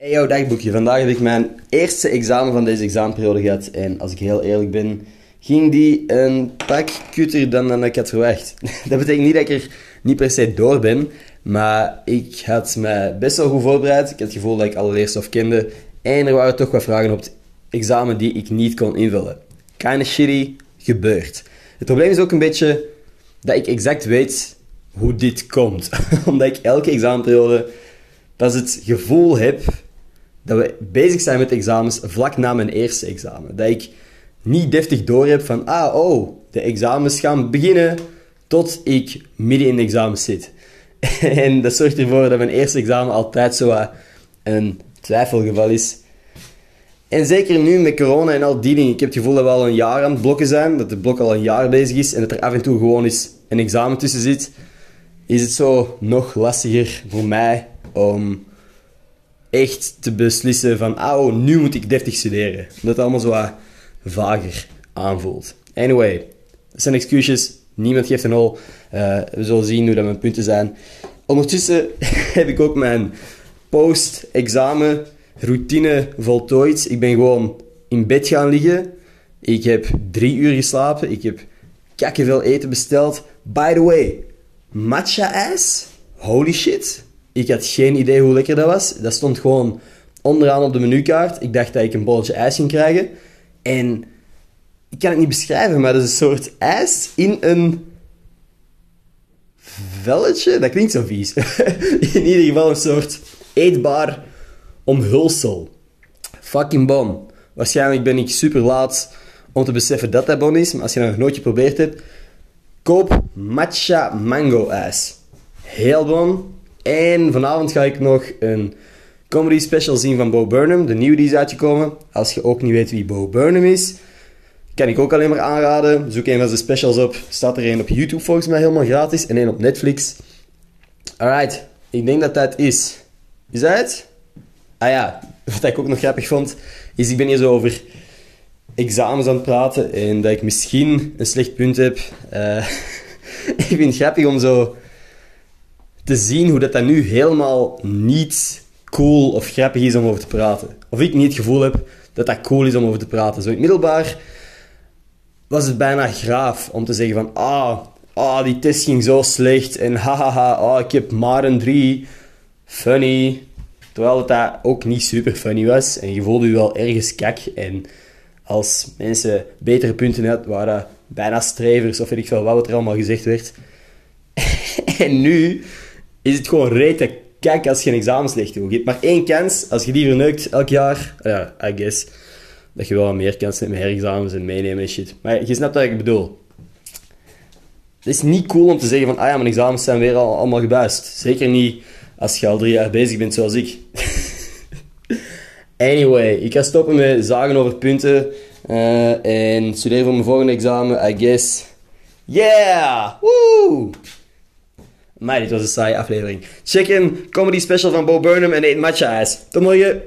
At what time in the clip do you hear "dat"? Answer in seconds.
8.88-8.98, 9.34-9.48, 14.56-14.66, 23.40-23.56, 30.50-30.58, 33.56-33.68, 41.60-41.74, 42.28-42.38, 49.34-49.44, 50.78-50.88, 52.20-52.32, 62.68-62.82, 66.72-66.82, 69.94-70.04, 88.56-88.66, 88.96-89.12, 91.72-91.82, 95.92-96.02, 100.58-100.70, 110.10-110.26, 110.26-110.38, 111.00-111.08, 132.20-132.34, 132.34-132.58, 133.60-133.76, 140.20-140.32, 146.58-146.72, 146.72-146.84, 152.12-152.26, 152.26-152.40, 164.28-164.58, 182.72-182.88